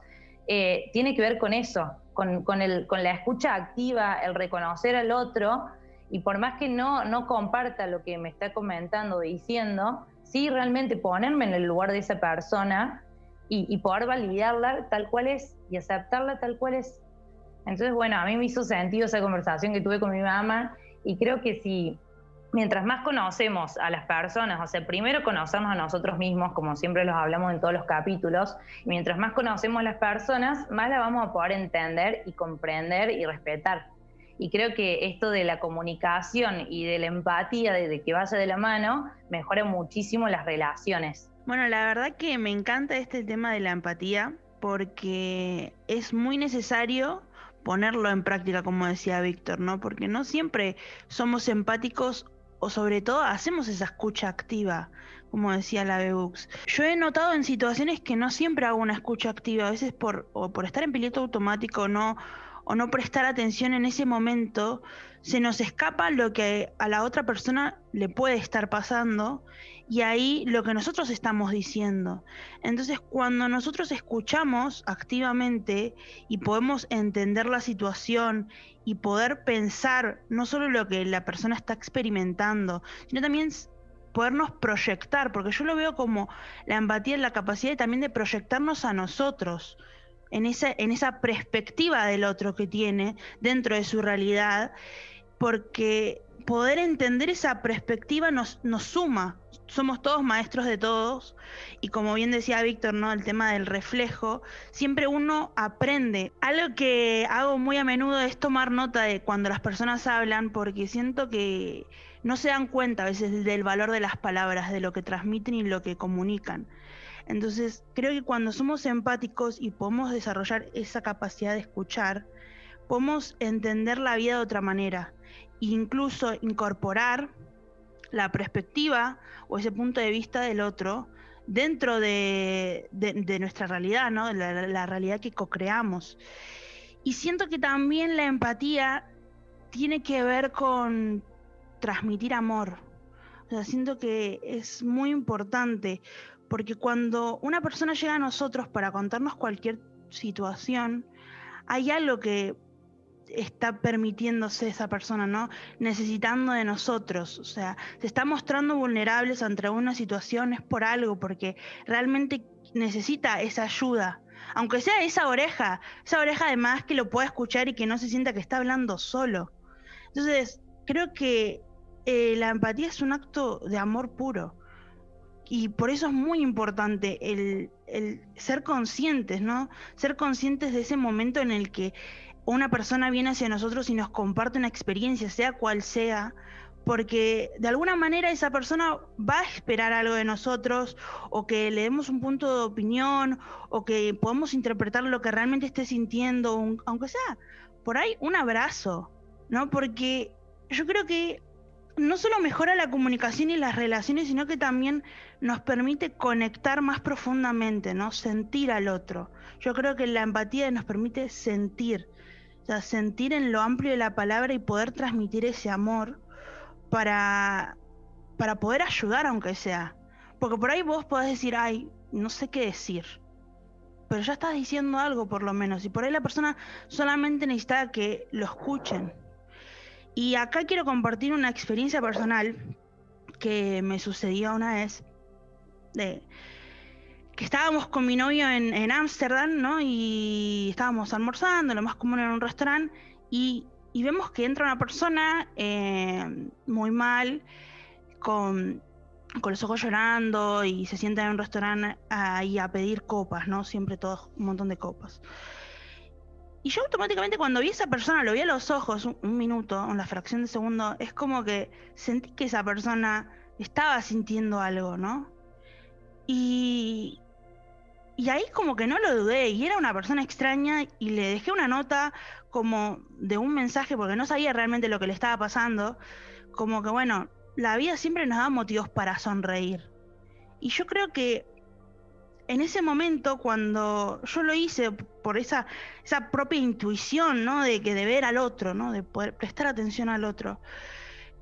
eh, 0.49 0.91
tiene 0.93 1.15
que 1.15 1.21
ver 1.21 1.39
con 1.39 1.53
eso, 1.53 1.93
con, 2.15 2.43
con, 2.45 2.63
el, 2.63 2.87
con 2.87 3.03
la 3.03 3.11
escucha 3.11 3.55
activa, 3.55 4.15
el 4.25 4.35
reconocer 4.35 4.97
al 4.97 5.13
otro 5.13 5.67
y 6.11 6.21
por 6.21 6.39
más 6.39 6.59
que 6.59 6.69
no, 6.69 7.05
no 7.05 7.27
comparta 7.27 7.87
lo 7.87 8.03
que 8.03 8.17
me 8.19 8.29
está 8.29 8.53
comentando 8.53 9.21
diciendo, 9.21 10.07
sí 10.23 10.49
realmente 10.51 10.97
ponerme 10.97 11.47
en 11.47 11.55
el 11.55 11.65
lugar 11.65 11.93
de 11.93 11.99
esa 11.99 12.21
persona 12.21 13.03
y, 13.49 13.79
poder 13.79 14.07
validarla 14.07 14.89
tal 14.89 15.09
cual 15.09 15.29
es 15.29 15.57
y 15.71 15.77
aceptarla 15.77 16.41
tal 16.41 16.59
cual 16.59 16.75
es. 16.75 17.01
Entonces, 17.67 17.93
bueno, 17.93 18.17
a 18.17 18.25
mí 18.25 18.37
me 18.37 18.45
hizo 18.47 18.65
sentido 18.65 19.07
esa 19.07 19.21
conversación 19.21 19.73
que 19.73 19.81
tuve 19.81 20.01
con 20.01 20.13
mi 20.13 20.21
mamá 20.21 20.77
y 21.05 21.17
creo 21.19 21.41
que 21.41 21.61
si 21.63 21.99
mientras 22.53 22.87
más 22.87 23.05
conocemos 23.05 23.77
a 23.79 23.91
las 23.91 24.07
personas, 24.07 24.61
o 24.63 24.67
sea, 24.67 24.87
primero 24.87 25.23
conocernos 25.23 25.73
a 25.73 25.75
nosotros 25.75 26.17
mismos, 26.17 26.53
como 26.53 26.77
siempre 26.77 27.05
los 27.05 27.15
hablamos 27.15 27.53
en 27.53 27.61
todos 27.61 27.75
los 27.75 27.85
capítulos, 27.85 28.57
mientras 28.85 29.19
más 29.19 29.33
conocemos 29.33 29.81
a 29.81 29.83
las 29.83 29.97
personas, 29.97 30.71
más 30.71 30.89
la 30.89 30.99
vamos 30.99 31.29
a 31.29 31.33
poder 31.33 31.53
entender 31.53 32.23
y 32.25 32.33
comprender 32.33 33.11
y 33.11 33.27
respetar. 33.27 33.89
Y 34.39 34.51
creo 34.51 34.75
que 34.75 35.07
esto 35.07 35.31
de 35.31 35.45
la 35.45 35.59
comunicación 35.59 36.67
y 36.71 36.85
de 36.85 36.99
la 36.99 37.07
empatía, 37.07 37.73
de 37.73 38.03
que 38.03 38.13
vaya 38.13 38.39
de 38.39 38.47
la 38.47 38.57
mano, 38.57 39.11
mejora 39.29 39.65
muchísimo 39.65 40.29
las 40.29 40.45
relaciones. 40.45 41.31
Bueno, 41.47 41.69
la 41.69 41.85
verdad 41.87 42.17
que 42.17 42.39
me 42.39 42.51
encanta 42.51 42.97
este 42.97 43.25
tema 43.25 43.53
de 43.53 43.61
la 43.61 43.71
empatía 43.71 44.35
porque 44.61 45.73
es 45.89 46.13
muy 46.13 46.39
necesario 46.39 47.23
ponerlo 47.67 48.09
en 48.11 48.23
práctica, 48.23 48.63
como 48.63 48.87
decía 48.87 49.21
Víctor, 49.21 49.59
¿no? 49.59 49.81
Porque 49.81 50.07
no 50.07 50.23
siempre 50.23 50.77
somos 51.09 51.49
empáticos 51.49 52.25
o 52.61 52.71
sobre 52.71 53.03
todo 53.03 53.25
hacemos 53.25 53.67
esa 53.67 53.87
escucha 53.87 54.29
activa, 54.29 54.89
como 55.33 55.51
decía 55.51 55.85
la 55.85 55.99
Bebux. 55.99 56.49
Yo 56.69 56.85
he 56.85 56.95
notado 56.95 57.33
en 57.33 57.43
situaciones 57.43 58.01
que 58.01 58.15
no 58.15 58.31
siempre 58.31 58.67
hago 58.67 58.77
una 58.77 58.93
escucha 58.93 59.31
activa, 59.31 59.67
a 59.67 59.73
veces 59.73 59.93
por, 59.93 60.31
o 60.33 60.53
por 60.53 60.65
estar 60.65 60.85
en 60.85 60.93
piloto 60.93 61.23
automático 61.23 61.89
no, 61.89 62.17
o 62.69 62.75
no 62.75 62.91
prestar 62.91 63.25
atención 63.25 63.75
en 63.75 63.85
ese 63.85 64.05
momento, 64.05 64.83
se 65.23 65.39
nos 65.39 65.61
escapa 65.61 66.11
lo 66.11 66.33
que 66.33 66.73
a 66.79 66.89
la 66.89 67.05
otra 67.05 67.25
persona 67.25 67.79
le 67.93 68.09
puede 68.09 68.35
estar 68.35 68.69
pasando 68.69 69.45
y 69.89 70.01
ahí 70.01 70.45
lo 70.49 70.65
que 70.65 70.75
nosotros 70.75 71.11
estamos 71.11 71.53
diciendo. 71.53 72.25
Entonces, 72.65 72.99
cuando 72.99 73.49
nosotros 73.49 73.93
escuchamos 73.93 74.83
activamente 74.87 75.95
y 76.29 76.39
podemos 76.39 76.89
entender 76.91 77.47
la 77.47 77.61
situación 77.61 78.49
y 78.85 78.97
poder 78.97 79.45
pensar 79.45 80.21
no 80.29 80.45
solo 80.45 80.69
lo 80.69 80.89
que 80.89 81.05
la 81.05 81.25
persona 81.25 81.55
está 81.55 81.73
experimentando, 81.73 82.83
sino 83.07 83.21
también 83.21 83.51
podernos 84.13 84.51
proyectar, 84.51 85.31
porque 85.31 85.53
yo 85.53 85.65
lo 85.65 85.77
veo 85.77 85.95
como 85.95 86.29
la 86.67 86.77
empatía, 86.77 87.17
la 87.17 87.33
capacidad 87.33 87.77
también 87.77 88.01
de 88.01 88.11
proyectarnos 88.11 88.85
a 88.85 88.93
nosotros. 88.93 89.79
En 90.31 90.47
esa, 90.47 90.75
en 90.77 90.91
esa 90.91 91.21
perspectiva 91.21 92.07
del 92.07 92.25
otro 92.25 92.55
que 92.55 92.67
tiene 92.67 93.17
dentro 93.41 93.77
de 93.77 93.85
su 93.85 94.03
realidad, 94.03 94.73
porque 95.39 96.23
poder 96.47 96.79
entender 96.79 97.31
esa 97.31 97.63
perspectiva 97.63 98.31
nos, 98.31 98.59
nos 98.63 98.85
suma, 98.85 99.37
somos 99.67 100.01
todos 100.01 100.23
maestros 100.23 100.65
de 100.65 100.79
todos 100.79 101.35
y 101.81 101.89
como 101.89 102.15
bien 102.15 102.31
decía 102.31 102.63
Víctor, 102.63 102.95
¿no? 102.95 103.13
El 103.13 103.25
tema 103.25 103.53
del 103.53 103.67
reflejo, 103.67 104.43
siempre 104.71 105.07
uno 105.07 105.53
aprende. 105.57 106.33
Algo 106.41 106.75
que 106.75 107.27
hago 107.29 107.59
muy 107.59 107.77
a 107.77 107.85
menudo 107.85 108.21
es 108.21 108.39
tomar 108.39 108.71
nota 108.71 109.03
de 109.03 109.21
cuando 109.21 109.49
las 109.49 109.61
personas 109.61 110.07
hablan 110.07 110.51
porque 110.51 110.87
siento 110.87 111.29
que 111.29 111.87
no 112.23 112.37
se 112.37 112.49
dan 112.49 112.67
cuenta 112.69 113.03
a 113.03 113.07
veces 113.07 113.45
del 113.45 113.63
valor 113.63 113.91
de 113.91 114.01
las 114.01 114.17
palabras, 114.17 114.73
de 114.73 114.81
lo 114.81 114.93
que 114.93 115.03
transmiten 115.03 115.55
y 115.55 115.63
lo 115.63 115.83
que 115.83 115.97
comunican. 115.97 116.67
Entonces, 117.27 117.85
creo 117.95 118.13
que 118.13 118.23
cuando 118.23 118.53
somos 118.53 118.87
empáticos 118.87 119.59
y 119.61 119.71
podemos 119.71 120.13
desarrollar 120.13 120.67
esa 120.75 121.03
capacidad 121.03 121.55
de 121.55 121.61
escuchar, 121.61 122.27
podemos 122.89 123.37
entender 123.41 123.99
la 123.99 124.17
vida 124.17 124.37
de 124.37 124.43
otra 124.43 124.61
manera 124.61 125.13
incluso 125.61 126.35
incorporar 126.41 127.29
la 128.11 128.31
perspectiva 128.31 129.19
o 129.49 129.59
ese 129.59 129.73
punto 129.73 130.01
de 130.01 130.11
vista 130.11 130.41
del 130.43 130.61
otro 130.61 131.09
dentro 131.47 132.01
de, 132.01 132.89
nuestra 133.41 133.67
realidad, 133.67 134.11
¿no? 134.11 134.33
La, 134.33 134.67
la 134.67 134.87
realidad 134.87 135.21
que 135.21 135.33
co-creamos. 135.33 136.19
Y 137.05 137.13
siento 137.13 137.49
que 137.49 137.59
también 137.59 138.17
la 138.17 138.25
empatía 138.25 139.05
tiene 139.71 140.03
que 140.03 140.23
ver 140.25 140.51
con 140.51 141.23
transmitir 141.81 142.35
amor. 142.35 142.79
O 143.47 143.51
sea, 143.51 143.65
siento 143.65 143.99
que 143.99 144.41
es 144.43 144.83
muy 144.83 145.11
importante, 145.11 146.01
porque 146.49 146.75
cuando 146.75 147.39
una 147.43 147.61
persona 147.61 147.95
llega 147.95 148.15
a 148.15 148.19
nosotros 148.19 148.69
para 148.69 148.93
contarnos 148.93 149.37
cualquier 149.37 149.81
situación, 150.11 151.07
hay 151.67 151.91
algo 151.91 152.21
que 152.21 152.57
está 153.29 153.81
permitiéndose 153.81 154.69
esa 154.69 154.89
persona, 154.89 155.27
¿no? 155.27 155.49
Necesitando 155.79 156.53
de 156.53 156.65
nosotros, 156.65 157.39
o 157.39 157.45
sea, 157.45 157.77
se 157.99 158.07
está 158.07 158.25
mostrando 158.25 158.77
vulnerables 158.77 159.43
ante 159.43 159.69
una 159.69 159.95
situación 159.95 160.53
es 160.53 160.63
por 160.63 160.85
algo, 160.85 161.19
porque 161.19 161.57
realmente 161.87 162.45
necesita 162.75 163.43
esa 163.43 163.65
ayuda, 163.65 164.21
aunque 164.55 164.81
sea 164.81 165.03
esa 165.03 165.29
oreja, 165.29 165.81
esa 166.05 166.21
oreja 166.21 166.47
además 166.47 166.85
que 166.85 166.95
lo 166.95 167.11
pueda 167.11 167.27
escuchar 167.27 167.69
y 167.69 167.75
que 167.75 167.87
no 167.87 167.99
se 167.99 168.09
sienta 168.09 168.33
que 168.33 168.41
está 168.41 168.59
hablando 168.59 168.99
solo. 168.99 169.51
Entonces, 170.09 170.61
creo 170.87 171.13
que 171.13 171.61
eh, 172.07 172.35
la 172.37 172.51
empatía 172.51 172.87
es 172.87 173.03
un 173.03 173.13
acto 173.13 173.59
de 173.59 173.79
amor 173.79 174.11
puro. 174.11 174.55
Y 175.49 175.69
por 175.69 175.91
eso 175.91 176.09
es 176.09 176.13
muy 176.13 176.41
importante 176.41 177.19
el, 177.21 177.71
el 177.87 178.21
ser 178.37 178.63
conscientes, 178.63 179.41
¿no? 179.41 179.69
Ser 179.95 180.17
conscientes 180.17 180.73
de 180.73 180.81
ese 180.81 180.97
momento 180.97 181.41
en 181.41 181.53
el 181.53 181.71
que 181.71 181.95
una 182.45 182.69
persona 182.69 183.11
viene 183.11 183.31
hacia 183.31 183.49
nosotros 183.49 183.91
y 183.91 183.95
nos 183.95 184.09
comparte 184.09 184.59
una 184.59 184.69
experiencia, 184.69 185.29
sea 185.31 185.53
cual 185.53 185.83
sea, 185.83 186.35
porque 186.85 187.51
de 187.59 187.67
alguna 187.67 187.97
manera 187.97 188.31
esa 188.31 188.51
persona 188.51 188.99
va 189.19 189.41
a 189.41 189.43
esperar 189.43 189.93
algo 189.93 190.15
de 190.15 190.25
nosotros 190.25 190.97
o 191.31 191.45
que 191.47 191.73
le 191.73 191.83
demos 191.83 192.09
un 192.09 192.21
punto 192.21 192.57
de 192.57 192.65
opinión 192.65 193.41
o 193.71 193.85
que 193.85 194.15
podamos 194.15 194.55
interpretar 194.55 195.03
lo 195.03 195.21
que 195.21 195.33
realmente 195.33 195.67
esté 195.67 195.85
sintiendo, 195.85 196.77
aunque 196.87 197.09
sea 197.09 197.39
por 197.85 197.99
ahí 197.99 198.17
un 198.21 198.37
abrazo, 198.37 199.11
¿no? 199.49 199.69
Porque 199.69 200.33
yo 200.71 200.87
creo 200.87 201.07
que 201.07 201.43
no 201.97 202.17
solo 202.17 202.39
mejora 202.41 202.75
la 202.75 202.91
comunicación 202.91 203.51
y 203.51 203.57
las 203.57 203.77
relaciones, 203.77 204.29
sino 204.29 204.47
que 204.47 204.57
también 204.57 205.03
nos 205.41 205.61
permite 205.61 206.13
conectar 206.13 206.83
más 206.83 207.01
profundamente, 207.01 207.95
¿no? 207.95 208.13
Sentir 208.13 208.71
al 208.71 208.89
otro. 208.89 209.31
Yo 209.61 209.75
creo 209.75 209.97
que 209.97 210.07
la 210.07 210.23
empatía 210.23 210.71
nos 210.71 210.85
permite 210.85 211.29
sentir, 211.29 212.09
o 212.63 212.67
sea, 212.67 212.83
sentir 212.83 213.33
en 213.33 213.53
lo 213.53 213.61
amplio 213.61 213.91
de 213.91 213.97
la 213.97 214.15
palabra 214.15 214.53
y 214.53 214.59
poder 214.59 214.93
transmitir 214.93 215.45
ese 215.45 215.71
amor, 215.71 216.21
para, 216.91 217.77
para 218.37 218.57
poder 218.57 218.83
ayudar 218.83 219.27
aunque 219.27 219.55
sea. 219.55 219.97
Porque 220.39 220.59
por 220.59 220.71
ahí 220.71 220.83
vos 220.83 221.05
podés 221.05 221.31
decir, 221.31 221.57
ay, 221.57 221.91
no 222.13 222.31
sé 222.31 222.49
qué 222.49 222.67
decir. 222.67 223.05
Pero 224.09 224.23
ya 224.23 224.35
estás 224.35 224.55
diciendo 224.55 224.99
algo 224.99 225.27
por 225.27 225.43
lo 225.43 225.53
menos. 225.53 225.85
Y 225.85 225.89
por 225.89 226.05
ahí 226.05 226.13
la 226.13 226.21
persona 226.21 226.57
solamente 226.89 227.47
necesita 227.47 227.91
que 227.91 228.29
lo 228.31 228.45
escuchen. 228.45 229.13
Y 230.17 230.35
acá 230.35 230.65
quiero 230.65 230.87
compartir 230.87 231.35
una 231.35 231.51
experiencia 231.51 232.01
personal 232.01 232.57
que 233.39 233.83
me 233.83 233.99
sucedió 233.99 234.55
una 234.55 234.75
vez. 234.75 235.05
De, 235.93 236.23
que 237.37 237.45
estábamos 237.45 237.87
con 237.89 238.07
mi 238.07 238.17
novio 238.17 238.49
en 238.49 238.91
Ámsterdam, 238.91 239.61
¿no? 239.61 239.79
Y 239.79 240.69
estábamos 240.71 241.13
almorzando, 241.13 241.75
lo 241.75 241.83
más 241.83 241.97
común 241.97 242.19
en 242.19 242.31
un 242.31 242.41
restaurante. 242.41 242.93
Y, 243.31 243.67
vemos 243.95 244.31
que 244.31 244.47
entra 244.47 244.65
una 244.65 244.79
persona 244.79 245.49
eh, 245.55 246.51
muy 246.67 246.91
mal, 246.91 247.43
con 248.19 248.83
con 249.41 249.53
los 249.53 249.63
ojos 249.63 249.83
llorando 249.83 250.65
y 250.65 250.87
se 250.87 250.97
sienta 250.97 251.25
en 251.25 251.33
un 251.33 251.39
restaurante 251.39 251.99
ahí 252.09 252.59
a 252.59 252.71
pedir 252.71 253.03
copas, 253.03 253.49
¿no? 253.49 253.65
Siempre 253.65 253.97
todos 253.97 254.31
un 254.37 254.47
montón 254.47 254.69
de 254.69 254.77
copas. 254.77 255.21
Y 256.67 256.71
yo 256.71 256.83
automáticamente 256.83 257.39
cuando 257.39 257.61
vi 257.61 257.69
a 257.69 257.71
esa 257.71 257.87
persona, 257.87 258.25
lo 258.25 258.33
vi 258.33 258.41
a 258.41 258.45
los 258.45 258.73
ojos 258.73 259.05
un, 259.05 259.39
minuto, 259.39 259.89
en 259.89 259.97
la 259.97 260.05
fracción 260.05 260.43
de 260.43 260.49
segundo, 260.49 260.97
es 260.99 261.13
como 261.13 261.45
que 261.45 261.71
sentí 261.95 262.33
que 262.33 262.47
esa 262.47 262.65
persona 262.65 263.31
estaba 263.61 264.03
sintiendo 264.03 264.59
algo, 264.59 264.97
¿no? 264.97 265.31
Y, 266.27 267.21
y 268.17 268.31
ahí 268.31 268.43
como 268.53 268.75
que 268.75 268.89
no 268.89 268.99
lo 268.99 269.15
dudé, 269.15 269.51
y 269.51 269.65
era 269.65 269.79
una 269.79 269.95
persona 269.95 270.25
extraña 270.25 270.87
y 270.99 271.11
le 271.11 271.29
dejé 271.29 271.53
una 271.53 271.69
nota 271.69 272.13
como 272.51 272.99
de 273.11 273.39
un 273.39 273.55
mensaje 273.55 273.97
porque 273.97 274.17
no 274.17 274.27
sabía 274.27 274.53
realmente 274.53 274.89
lo 274.89 274.99
que 274.99 275.07
le 275.07 275.13
estaba 275.13 275.37
pasando, 275.37 275.97
como 276.51 276.83
que 276.83 276.91
bueno, 276.91 277.29
la 277.55 277.77
vida 277.77 277.97
siempre 277.97 278.27
nos 278.27 278.39
da 278.39 278.51
motivos 278.51 278.89
para 278.89 279.21
sonreír. 279.21 279.89
Y 280.59 280.71
yo 280.71 280.85
creo 280.87 281.13
que 281.13 281.47
en 282.49 282.61
ese 282.61 282.83
momento, 282.83 283.39
cuando 283.39 284.21
yo 284.25 284.43
lo 284.43 284.55
hice 284.55 284.93
por 284.93 285.39
esa, 285.39 285.67
propia 286.31 286.59
intuición, 286.59 287.45
¿no? 287.45 287.63
De 287.63 287.81
que 287.81 287.95
de 287.95 288.05
ver 288.05 288.25
al 288.25 288.39
otro, 288.39 288.75
¿no? 288.75 288.93
De 288.93 289.03
poder 289.03 289.37
prestar 289.37 289.67
atención 289.67 290.09
al 290.09 290.25
otro, 290.25 290.61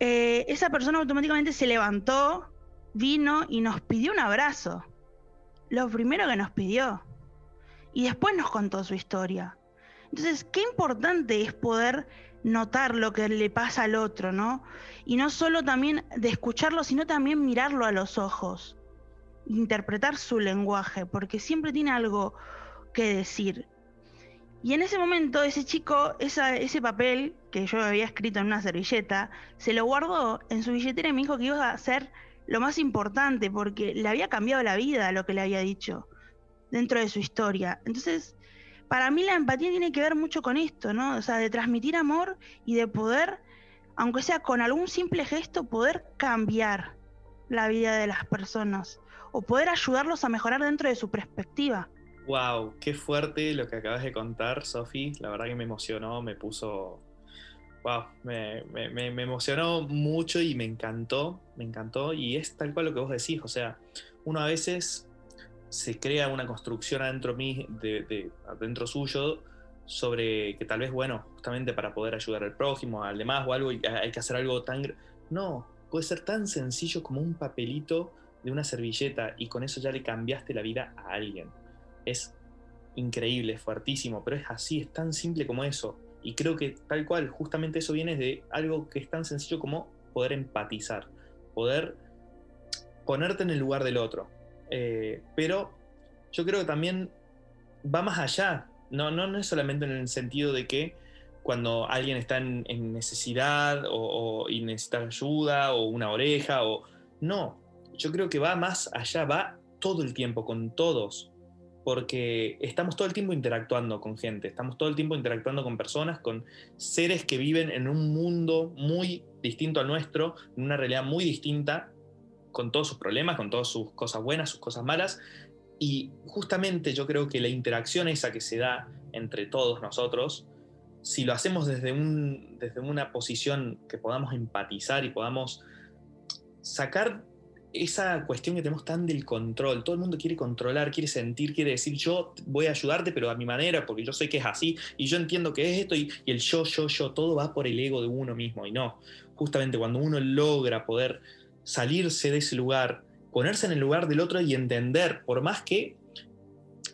eh, 0.00 0.44
esa 0.48 0.70
persona 0.70 0.98
automáticamente 0.98 1.52
se 1.52 1.66
levantó, 1.66 2.48
vino 2.94 3.44
y 3.48 3.60
nos 3.60 3.80
pidió 3.80 4.12
un 4.12 4.20
abrazo. 4.20 4.84
Lo 5.68 5.88
primero 5.88 6.26
que 6.28 6.36
nos 6.36 6.50
pidió. 6.50 7.02
Y 7.92 8.04
después 8.04 8.36
nos 8.36 8.50
contó 8.50 8.82
su 8.84 8.94
historia. 8.94 9.56
Entonces, 10.10 10.44
qué 10.44 10.62
importante 10.62 11.42
es 11.42 11.52
poder 11.52 12.06
notar 12.42 12.94
lo 12.94 13.12
que 13.12 13.28
le 13.28 13.50
pasa 13.50 13.84
al 13.84 13.94
otro, 13.94 14.32
¿no? 14.32 14.62
Y 15.04 15.16
no 15.16 15.30
solo 15.30 15.62
también 15.62 16.04
de 16.16 16.28
escucharlo, 16.28 16.84
sino 16.84 17.06
también 17.06 17.44
mirarlo 17.44 17.86
a 17.86 17.92
los 17.92 18.18
ojos, 18.18 18.76
interpretar 19.46 20.16
su 20.16 20.40
lenguaje, 20.40 21.06
porque 21.06 21.38
siempre 21.38 21.72
tiene 21.72 21.90
algo 21.90 22.34
que 22.92 23.14
decir. 23.14 23.66
Y 24.62 24.72
en 24.72 24.80
ese 24.80 24.98
momento 24.98 25.42
ese 25.42 25.64
chico, 25.64 26.16
ese 26.18 26.80
papel 26.80 27.34
que 27.50 27.66
yo 27.66 27.82
había 27.82 28.06
escrito 28.06 28.40
en 28.40 28.46
una 28.46 28.62
servilleta, 28.62 29.30
se 29.58 29.74
lo 29.74 29.84
guardó 29.84 30.40
en 30.48 30.62
su 30.62 30.72
billetera 30.72 31.10
y 31.10 31.12
me 31.12 31.22
dijo 31.22 31.36
que 31.36 31.44
iba 31.44 31.70
a 31.70 31.78
ser 31.78 32.10
lo 32.46 32.60
más 32.60 32.78
importante, 32.78 33.50
porque 33.50 33.94
le 33.94 34.08
había 34.08 34.28
cambiado 34.28 34.62
la 34.62 34.76
vida 34.76 35.12
lo 35.12 35.26
que 35.26 35.34
le 35.34 35.42
había 35.42 35.60
dicho 35.60 36.08
dentro 36.70 36.98
de 36.98 37.08
su 37.08 37.18
historia. 37.18 37.80
Entonces, 37.84 38.36
para 38.88 39.10
mí 39.10 39.22
la 39.22 39.34
empatía 39.34 39.70
tiene 39.70 39.92
que 39.92 40.00
ver 40.00 40.14
mucho 40.14 40.40
con 40.40 40.56
esto, 40.56 40.92
¿no? 40.94 41.16
O 41.16 41.22
sea, 41.22 41.36
de 41.36 41.50
transmitir 41.50 41.96
amor 41.96 42.38
y 42.64 42.74
de 42.74 42.88
poder, 42.88 43.40
aunque 43.96 44.22
sea 44.22 44.40
con 44.40 44.60
algún 44.60 44.88
simple 44.88 45.24
gesto, 45.24 45.64
poder 45.64 46.04
cambiar 46.16 46.96
la 47.48 47.68
vida 47.68 47.96
de 47.96 48.06
las 48.06 48.24
personas 48.26 49.00
o 49.34 49.42
poder 49.42 49.68
ayudarlos 49.68 50.22
a 50.22 50.28
mejorar 50.28 50.60
dentro 50.62 50.88
de 50.88 50.94
su 50.94 51.10
perspectiva. 51.10 51.88
Wow, 52.28 52.74
qué 52.78 52.94
fuerte 52.94 53.52
lo 53.52 53.66
que 53.66 53.76
acabas 53.76 54.04
de 54.04 54.12
contar, 54.12 54.64
Sofi. 54.64 55.12
La 55.18 55.28
verdad 55.28 55.46
que 55.46 55.56
me 55.56 55.64
emocionó, 55.64 56.22
me 56.22 56.36
puso. 56.36 57.00
Wow, 57.82 58.04
me, 58.22 58.62
emocionó 59.22 59.82
mucho 59.82 60.40
y 60.40 60.54
me 60.54 60.62
encantó, 60.62 61.40
me 61.56 61.64
encantó. 61.64 62.12
Y 62.12 62.36
es 62.36 62.56
tal 62.56 62.72
cual 62.72 62.86
lo 62.86 62.94
que 62.94 63.00
vos 63.00 63.10
decís, 63.10 63.40
o 63.42 63.48
sea, 63.48 63.76
uno 64.24 64.38
a 64.38 64.46
veces 64.46 65.08
se 65.68 65.98
crea 65.98 66.28
una 66.28 66.46
construcción 66.46 67.02
adentro, 67.02 67.34
mí, 67.34 67.66
de, 67.68 68.30
adentro 68.46 68.86
suyo 68.86 69.42
sobre 69.84 70.56
que 70.58 70.64
tal 70.64 70.78
vez, 70.78 70.92
bueno, 70.92 71.24
justamente 71.34 71.72
para 71.72 71.92
poder 71.92 72.14
ayudar 72.14 72.44
al 72.44 72.56
prójimo, 72.56 73.02
al 73.02 73.18
demás 73.18 73.48
o 73.48 73.52
algo, 73.52 73.70
hay 73.70 74.12
que 74.12 74.20
hacer 74.20 74.36
algo 74.36 74.62
tan... 74.62 74.94
No, 75.28 75.66
puede 75.90 76.04
ser 76.04 76.20
tan 76.20 76.46
sencillo 76.46 77.02
como 77.02 77.20
un 77.20 77.34
papelito 77.34 78.12
de 78.44 78.52
una 78.52 78.62
servilleta 78.62 79.34
y 79.38 79.48
con 79.48 79.64
eso 79.64 79.80
ya 79.80 79.90
le 79.90 80.02
cambiaste 80.02 80.54
la 80.54 80.62
vida 80.62 80.92
a 80.96 81.14
alguien. 81.14 81.48
Es 82.04 82.34
increíble, 82.94 83.58
fuertísimo, 83.58 84.22
pero 84.22 84.36
es 84.36 84.44
así, 84.48 84.80
es 84.80 84.92
tan 84.92 85.12
simple 85.12 85.46
como 85.46 85.64
eso. 85.64 85.98
Y 86.22 86.34
creo 86.34 86.56
que 86.56 86.76
tal 86.88 87.04
cual, 87.04 87.28
justamente 87.28 87.80
eso 87.80 87.92
viene 87.92 88.16
de 88.16 88.42
algo 88.50 88.88
que 88.88 88.98
es 88.98 89.08
tan 89.08 89.24
sencillo 89.24 89.58
como 89.58 89.88
poder 90.12 90.32
empatizar, 90.32 91.06
poder 91.54 91.96
ponerte 93.04 93.42
en 93.42 93.50
el 93.50 93.58
lugar 93.58 93.84
del 93.84 93.96
otro. 93.96 94.28
Eh, 94.70 95.22
pero 95.36 95.70
yo 96.32 96.44
creo 96.44 96.60
que 96.60 96.66
también 96.66 97.10
va 97.92 98.02
más 98.02 98.18
allá. 98.18 98.66
No, 98.90 99.10
no, 99.10 99.38
es 99.38 99.46
solamente 99.46 99.84
en 99.84 99.92
el 99.92 100.08
sentido 100.08 100.52
de 100.52 100.66
que 100.66 100.94
cuando 101.42 101.88
alguien 101.88 102.16
está 102.16 102.38
en, 102.38 102.92
necesidad 102.92 103.84
o, 103.90 104.48
y 104.48 104.62
necesita 104.62 105.00
ayuda 105.00 105.74
o 105.74 105.84
una 105.84 106.10
oreja 106.10 106.64
o 106.64 106.84
no, 107.20 107.58
yo 107.96 108.12
creo 108.12 108.28
que 108.28 108.38
va 108.38 108.56
más 108.56 108.90
allá, 108.92 109.24
va 109.24 109.58
todo 109.78 110.02
el 110.02 110.14
tiempo 110.14 110.44
con 110.44 110.74
todos, 110.74 111.30
porque 111.84 112.56
estamos 112.60 112.96
todo 112.96 113.06
el 113.06 113.12
tiempo 113.12 113.32
interactuando 113.32 114.00
con 114.00 114.16
gente, 114.16 114.48
estamos 114.48 114.78
todo 114.78 114.88
el 114.88 114.94
tiempo 114.94 115.14
interactuando 115.14 115.62
con 115.62 115.76
personas, 115.76 116.18
con 116.20 116.44
seres 116.76 117.24
que 117.24 117.36
viven 117.36 117.70
en 117.70 117.88
un 117.88 118.14
mundo 118.14 118.72
muy 118.76 119.22
distinto 119.42 119.80
al 119.80 119.86
nuestro, 119.86 120.34
en 120.56 120.64
una 120.64 120.76
realidad 120.76 121.04
muy 121.04 121.24
distinta 121.24 121.90
con 122.50 122.72
todos 122.72 122.88
sus 122.88 122.98
problemas, 122.98 123.36
con 123.36 123.50
todas 123.50 123.68
sus 123.68 123.92
cosas 123.92 124.22
buenas, 124.22 124.48
sus 124.48 124.60
cosas 124.60 124.84
malas. 124.84 125.20
Y 125.78 126.10
justamente 126.26 126.94
yo 126.94 127.06
creo 127.06 127.28
que 127.28 127.40
la 127.40 127.48
interacción 127.48 128.08
esa 128.08 128.32
que 128.32 128.40
se 128.40 128.56
da 128.56 128.88
entre 129.12 129.44
todos 129.46 129.82
nosotros, 129.82 130.46
si 131.02 131.24
lo 131.24 131.34
hacemos 131.34 131.66
desde, 131.66 131.92
un, 131.92 132.56
desde 132.58 132.80
una 132.80 133.12
posición 133.12 133.78
que 133.88 133.98
podamos 133.98 134.32
empatizar 134.32 135.04
y 135.04 135.10
podamos 135.10 135.62
sacar 136.62 137.22
esa 137.74 138.24
cuestión 138.24 138.54
que 138.54 138.62
tenemos 138.62 138.84
tan 138.84 139.04
del 139.04 139.24
control. 139.24 139.82
Todo 139.82 139.94
el 139.94 140.00
mundo 140.00 140.16
quiere 140.16 140.36
controlar, 140.36 140.90
quiere 140.92 141.08
sentir, 141.08 141.54
quiere 141.54 141.72
decir 141.72 141.94
yo 141.94 142.32
voy 142.46 142.66
a 142.66 142.70
ayudarte, 142.70 143.10
pero 143.12 143.28
a 143.28 143.34
mi 143.34 143.44
manera, 143.44 143.84
porque 143.84 144.04
yo 144.04 144.12
sé 144.12 144.28
que 144.28 144.38
es 144.38 144.46
así 144.46 144.76
y 144.96 145.06
yo 145.06 145.16
entiendo 145.16 145.52
que 145.52 145.72
es 145.72 145.80
esto 145.80 145.94
y, 145.96 146.08
el 146.24 146.38
yo, 146.38 146.64
yo, 146.64 146.86
yo, 146.86 147.10
todo 147.10 147.34
va 147.34 147.52
por 147.52 147.66
el 147.66 147.78
ego 147.78 148.00
de 148.00 148.06
uno 148.06 148.34
mismo 148.34 148.66
y 148.66 148.72
no. 148.72 148.98
Justamente 149.34 149.76
cuando 149.76 149.98
uno 149.98 150.20
logra 150.20 150.86
poder 150.86 151.20
salirse 151.64 152.30
de 152.30 152.38
ese 152.38 152.54
lugar, 152.54 153.02
ponerse 153.32 153.66
en 153.66 153.72
el 153.72 153.80
lugar 153.80 154.06
del 154.06 154.20
otro 154.20 154.40
y 154.40 154.54
entender, 154.54 155.24
por 155.24 155.42
más 155.42 155.62
que 155.62 155.96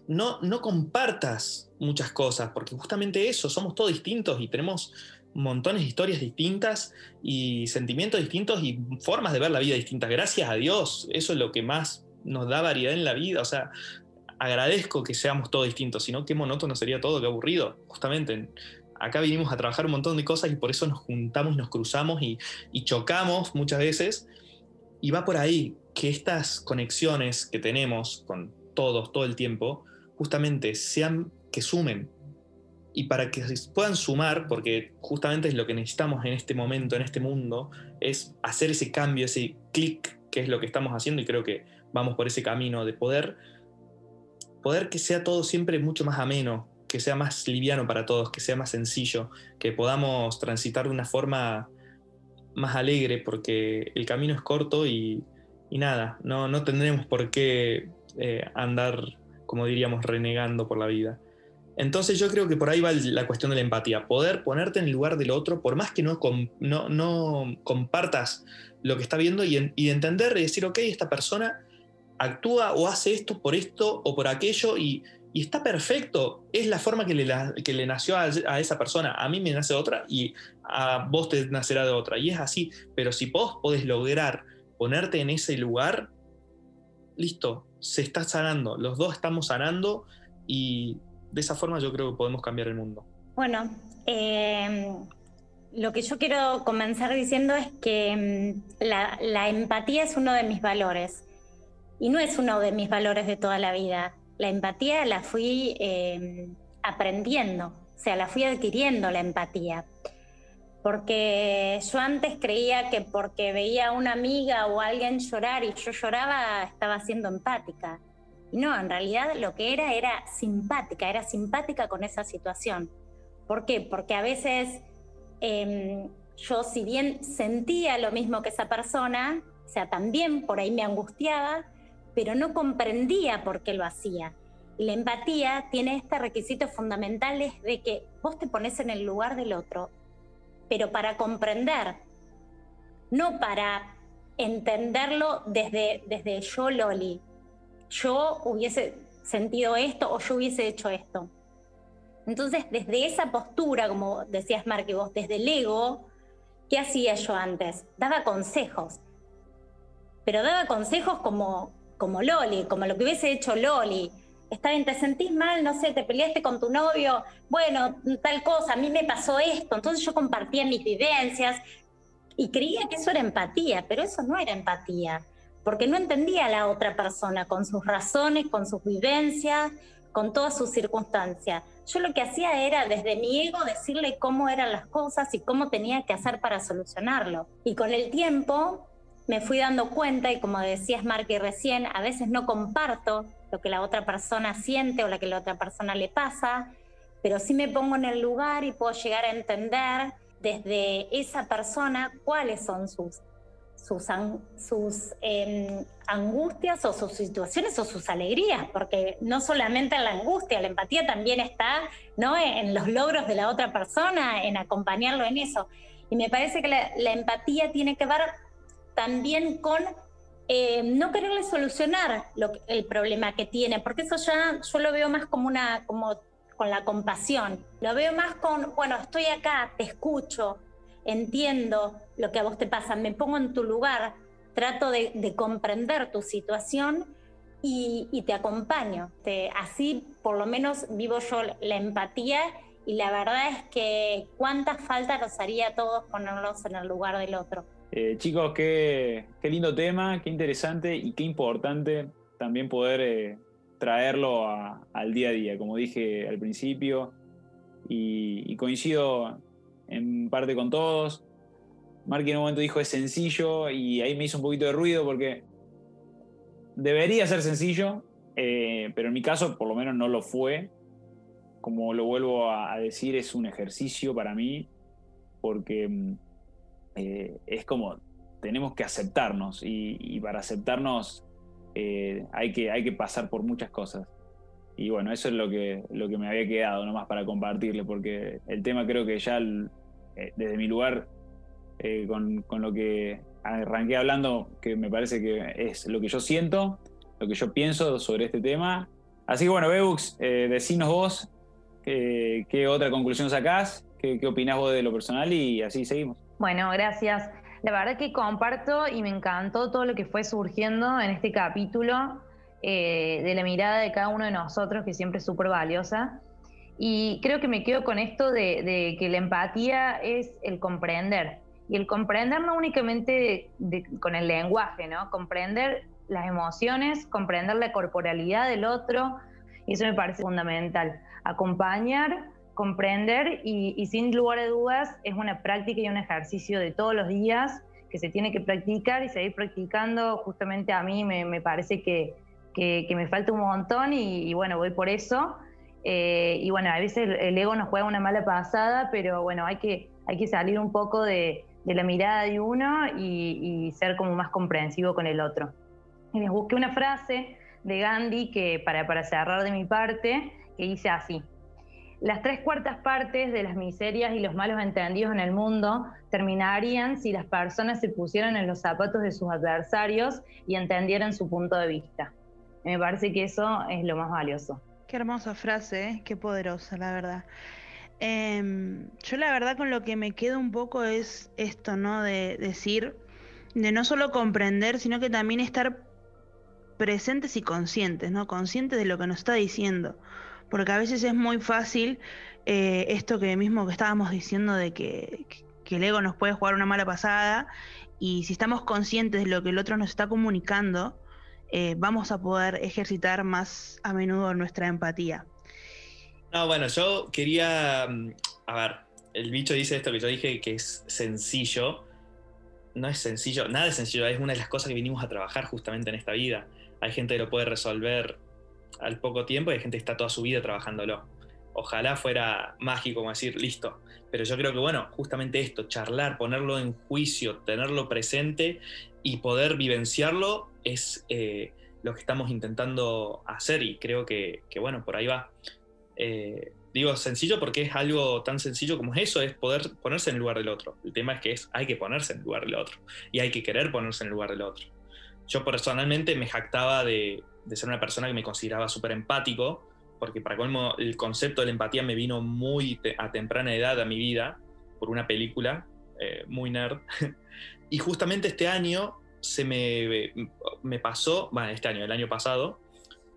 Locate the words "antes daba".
157.34-158.22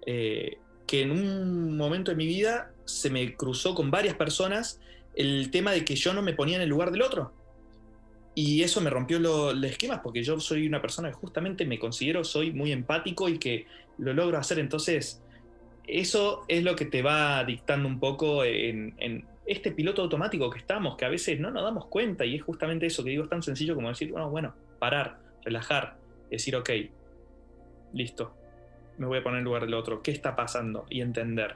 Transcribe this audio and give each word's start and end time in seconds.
eh, 0.05 0.57
que 0.85 1.01
en 1.01 1.11
un 1.11 1.77
momento 1.77 2.11
de 2.11 2.17
mi 2.17 2.27
vida 2.27 2.73
se 2.83 3.09
me 3.09 3.35
cruzó 3.35 3.73
con 3.73 3.89
varias 3.89 4.15
personas 4.15 4.81
el 5.15 5.49
tema 5.49 5.71
de 5.71 5.85
que 5.85 5.95
yo 5.95 6.13
no 6.13 6.21
me 6.21 6.33
ponía 6.33 6.57
en 6.57 6.63
el 6.63 6.69
lugar 6.69 6.91
del 6.91 7.01
otro. 7.01 7.33
Y 8.35 8.63
eso 8.63 8.81
me 8.81 8.89
rompió 8.89 9.19
los 9.19 9.63
esquemas 9.63 10.01
porque 10.03 10.21
yo 10.21 10.39
soy 10.41 10.67
una 10.67 10.81
persona 10.81 11.09
que 11.09 11.15
justamente 11.15 11.65
me 11.65 11.79
considero, 11.79 12.25
soy 12.25 12.51
muy 12.51 12.73
empático 12.73 13.29
y 13.29 13.37
que 13.37 13.67
lo 13.97 14.13
logro 14.13 14.37
hacer. 14.37 14.59
Entonces, 14.59 15.22
eso 15.87 16.43
es 16.47 16.63
lo 16.63 16.75
que 16.75 16.85
te 16.85 17.01
va 17.01 17.43
dictando 17.43 17.87
un 17.87 17.99
poco 17.99 18.43
en, 18.43 19.25
este 19.45 19.71
piloto 19.71 20.01
automático 20.01 20.49
que 20.49 20.59
estamos, 20.59 20.95
que 20.95 21.03
a 21.03 21.09
veces 21.09 21.39
no 21.39 21.51
nos 21.51 21.63
damos 21.63 21.87
cuenta 21.87 22.25
y 22.25 22.35
es 22.35 22.41
justamente 22.41 22.85
eso 22.85 23.03
que 23.03 23.09
digo, 23.09 23.23
es 23.23 23.29
tan 23.29 23.43
sencillo 23.43 23.75
como 23.75 23.89
decir, 23.89 24.09
bueno, 24.09 24.29
bueno, 24.29 24.55
parar, 24.79 25.19
relajar, 25.43 25.97
decir, 26.31 26.55
ok, 26.55 26.69
listo, 27.93 28.33
me 28.97 29.05
voy 29.05 29.17
a 29.17 29.23
poner 29.23 29.39
en 29.39 29.45
lugar 29.45 29.63
del 29.63 29.73
otro, 29.73 30.01
¿qué 30.01 30.11
está 30.11 30.35
pasando? 30.35 30.85
Y 30.89 31.01
entender. 31.01 31.55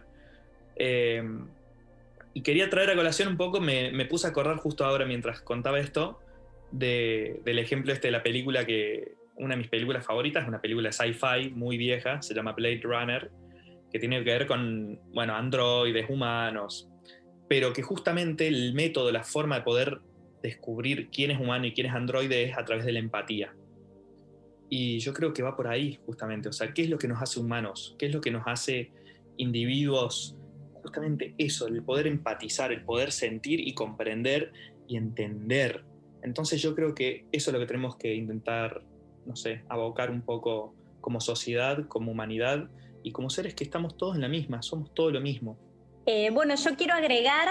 Eh, 0.75 1.23
y 2.33 2.41
quería 2.41 2.69
traer 2.69 2.91
a 2.91 2.95
colación 2.95 3.29
un 3.29 3.37
poco, 3.37 3.59
me, 3.59 4.05
puse 4.05 4.27
a 4.27 4.29
acordar 4.29 4.57
justo 4.57 4.85
ahora 4.85 5.05
mientras 5.05 5.41
contaba 5.41 5.79
esto, 5.79 6.19
del 6.71 7.57
ejemplo 7.57 7.91
este 7.93 8.09
de 8.09 8.11
la 8.11 8.21
película 8.21 8.63
que, 8.63 9.15
una 9.37 9.55
de 9.55 9.57
mis 9.57 9.69
películas 9.69 10.05
favoritas, 10.05 10.47
una 10.47 10.61
película 10.61 10.91
sci-fi 10.91 11.49
muy 11.49 11.77
vieja, 11.77 12.21
se 12.21 12.35
llama 12.35 12.51
Blade 12.51 12.81
Runner, 12.83 13.31
que 13.91 13.99
tiene 13.99 14.23
que 14.23 14.31
ver 14.31 14.47
con, 14.47 14.99
bueno, 15.13 15.35
androides, 15.35 16.09
humanos, 16.09 16.89
pero 17.47 17.73
que 17.73 17.81
justamente 17.81 18.47
el 18.47 18.73
método, 18.73 19.11
la 19.11 19.23
forma 19.23 19.57
de 19.57 19.61
poder 19.61 19.99
descubrir 20.43 21.09
quién 21.09 21.31
es 21.31 21.39
humano 21.39 21.65
y 21.65 21.73
quién 21.73 21.87
es 21.87 21.93
androide 21.93 22.43
es 22.43 22.57
a 22.57 22.65
través 22.65 22.85
de 22.85 22.91
la 22.91 22.99
empatía. 22.99 23.53
Y 24.69 24.99
yo 24.99 25.13
creo 25.13 25.33
que 25.33 25.43
va 25.43 25.55
por 25.55 25.67
ahí 25.67 25.97
justamente, 26.05 26.49
o 26.49 26.53
sea, 26.53 26.73
¿qué 26.73 26.83
es 26.83 26.89
lo 26.89 26.97
que 26.97 27.07
nos 27.07 27.21
hace 27.21 27.39
humanos? 27.39 27.95
¿Qué 27.97 28.07
es 28.07 28.13
lo 28.13 28.19
que 28.19 28.31
nos 28.31 28.43
hace 28.45 28.91
individuos? 29.37 30.35
Justamente 30.81 31.33
eso, 31.37 31.67
el 31.67 31.81
poder 31.83 32.07
empatizar, 32.07 32.71
el 32.71 32.83
poder 32.83 33.11
sentir 33.11 33.61
y 33.61 33.73
comprender 33.73 34.51
y 34.87 34.97
entender. 34.97 35.85
Entonces 36.21 36.61
yo 36.61 36.75
creo 36.75 36.93
que 36.93 37.25
eso 37.31 37.49
es 37.49 37.53
lo 37.53 37.59
que 37.59 37.65
tenemos 37.65 37.95
que 37.95 38.13
intentar 38.13 38.83
no 39.27 39.35
sé, 39.35 39.61
abocar 39.69 40.09
un 40.09 40.21
poco 40.21 40.73
como 41.01 41.19
sociedad, 41.19 41.85
como 41.87 42.11
humanidad 42.11 42.69
y 43.03 43.11
como 43.11 43.29
seres 43.29 43.55
que 43.55 43.63
estamos 43.63 43.97
todos 43.97 44.15
en 44.15 44.21
la 44.21 44.27
misma, 44.27 44.61
somos 44.61 44.93
todo 44.93 45.11
lo 45.11 45.21
mismo. 45.21 45.57
Eh, 46.05 46.29
bueno, 46.31 46.55
yo 46.55 46.75
quiero 46.75 46.93
agregar 46.93 47.47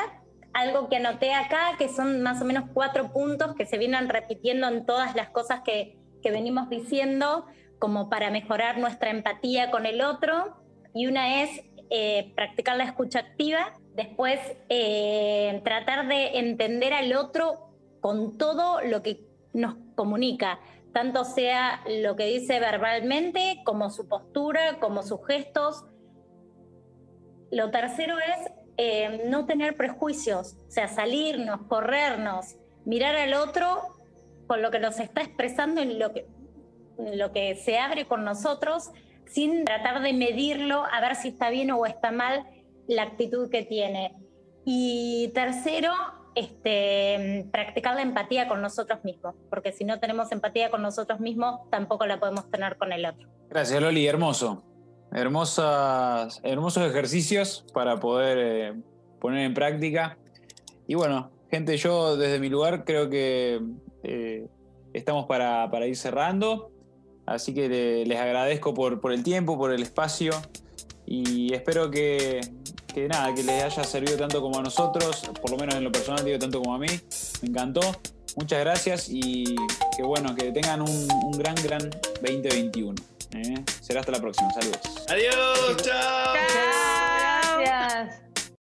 algo 0.52 0.88
que 0.88 0.96
anoté 0.96 1.34
acá, 1.34 1.76
que 1.78 1.88
son 1.88 2.22
más 2.22 2.40
o 2.40 2.44
menos 2.44 2.64
cuatro 2.72 3.12
puntos 3.12 3.54
que 3.54 3.66
se 3.66 3.76
vienen 3.76 4.08
repitiendo 4.08 4.68
en 4.68 4.86
todas 4.86 5.14
las 5.14 5.28
cosas 5.30 5.60
que, 5.62 5.98
que 6.22 6.30
venimos 6.30 6.70
diciendo, 6.70 7.46
como 7.78 8.08
para 8.08 8.30
mejorar 8.30 8.78
nuestra 8.78 9.10
empatía 9.10 9.70
con 9.70 9.84
el 9.84 10.00
otro. 10.00 10.56
Y 10.94 11.06
una 11.06 11.42
es 11.42 11.62
eh, 11.90 12.32
practicar 12.34 12.76
la 12.76 12.84
escucha 12.84 13.20
activa, 13.20 13.74
después 13.94 14.40
eh, 14.68 15.60
tratar 15.64 16.08
de 16.08 16.38
entender 16.38 16.92
al 16.92 17.14
otro 17.14 17.70
con 18.00 18.36
todo 18.38 18.80
lo 18.82 19.02
que 19.02 19.20
nos 19.52 19.76
comunica, 19.94 20.58
tanto 20.96 21.24
sea 21.24 21.82
lo 22.00 22.16
que 22.16 22.24
dice 22.24 22.58
verbalmente, 22.58 23.60
como 23.66 23.90
su 23.90 24.08
postura, 24.08 24.78
como 24.80 25.02
sus 25.02 25.26
gestos. 25.26 25.84
Lo 27.50 27.70
tercero 27.70 28.16
es 28.18 28.50
eh, 28.78 29.26
no 29.28 29.44
tener 29.44 29.76
prejuicios, 29.76 30.56
o 30.66 30.70
sea, 30.70 30.88
salirnos, 30.88 31.66
corrernos, 31.68 32.56
mirar 32.86 33.14
al 33.14 33.34
otro 33.34 33.98
con 34.46 34.62
lo 34.62 34.70
que 34.70 34.78
nos 34.78 34.98
está 34.98 35.20
expresando 35.20 35.82
en 35.82 35.98
lo 35.98 36.14
que, 36.14 36.28
lo 36.96 37.30
que 37.30 37.56
se 37.56 37.78
abre 37.78 38.06
con 38.06 38.24
nosotros, 38.24 38.90
sin 39.26 39.66
tratar 39.66 40.00
de 40.00 40.14
medirlo, 40.14 40.82
a 40.90 41.02
ver 41.02 41.14
si 41.14 41.28
está 41.28 41.50
bien 41.50 41.72
o 41.72 41.84
está 41.84 42.10
mal 42.10 42.46
la 42.88 43.02
actitud 43.02 43.50
que 43.50 43.64
tiene. 43.64 44.16
Y 44.64 45.30
tercero, 45.34 45.92
este, 46.36 47.48
practicar 47.50 47.96
la 47.96 48.02
empatía 48.02 48.46
con 48.46 48.62
nosotros 48.62 49.02
mismos, 49.02 49.34
porque 49.50 49.72
si 49.72 49.84
no 49.84 49.98
tenemos 49.98 50.30
empatía 50.30 50.70
con 50.70 50.82
nosotros 50.82 51.18
mismos, 51.18 51.60
tampoco 51.70 52.06
la 52.06 52.20
podemos 52.20 52.48
tener 52.50 52.76
con 52.76 52.92
el 52.92 53.04
otro. 53.06 53.28
Gracias, 53.48 53.80
Loli, 53.80 54.06
hermoso. 54.06 54.62
Hermosas, 55.12 56.40
hermosos 56.44 56.88
ejercicios 56.88 57.64
para 57.72 57.98
poder 57.98 58.38
eh, 58.38 58.74
poner 59.20 59.46
en 59.46 59.54
práctica. 59.54 60.18
Y 60.86 60.94
bueno, 60.94 61.30
gente, 61.50 61.76
yo 61.78 62.16
desde 62.16 62.38
mi 62.38 62.48
lugar 62.48 62.84
creo 62.84 63.08
que 63.08 63.60
eh, 64.04 64.46
estamos 64.92 65.26
para, 65.26 65.70
para, 65.70 65.86
ir 65.86 65.96
cerrando. 65.96 66.70
Así 67.24 67.54
que 67.54 68.04
les 68.06 68.20
agradezco 68.20 68.74
por, 68.74 69.00
por 69.00 69.12
el 69.12 69.24
tiempo, 69.24 69.56
por 69.58 69.72
el 69.72 69.82
espacio 69.82 70.32
y 71.06 71.54
espero 71.54 71.90
que, 71.90 72.40
que 72.96 73.08
nada, 73.08 73.34
que 73.34 73.42
les 73.42 73.62
haya 73.62 73.84
servido 73.84 74.16
tanto 74.16 74.40
como 74.40 74.58
a 74.58 74.62
nosotros, 74.62 75.28
por 75.42 75.50
lo 75.50 75.58
menos 75.58 75.74
en 75.74 75.84
lo 75.84 75.92
personal 75.92 76.24
digo 76.24 76.38
tanto 76.38 76.62
como 76.62 76.74
a 76.74 76.78
mí. 76.78 76.88
Me 77.42 77.48
encantó. 77.50 77.82
Muchas 78.36 78.60
gracias 78.60 79.08
y 79.10 79.54
que 79.94 80.02
bueno, 80.02 80.34
que 80.34 80.50
tengan 80.50 80.80
un, 80.80 81.32
gran, 81.32 81.54
gran 81.56 81.90
2021. 82.22 82.94
¿eh? 83.34 83.64
Será 83.82 84.00
hasta 84.00 84.12
la 84.12 84.20
próxima. 84.20 84.50
Saludos. 84.50 84.80
Adiós. 85.08 85.76
chao. 85.82 86.85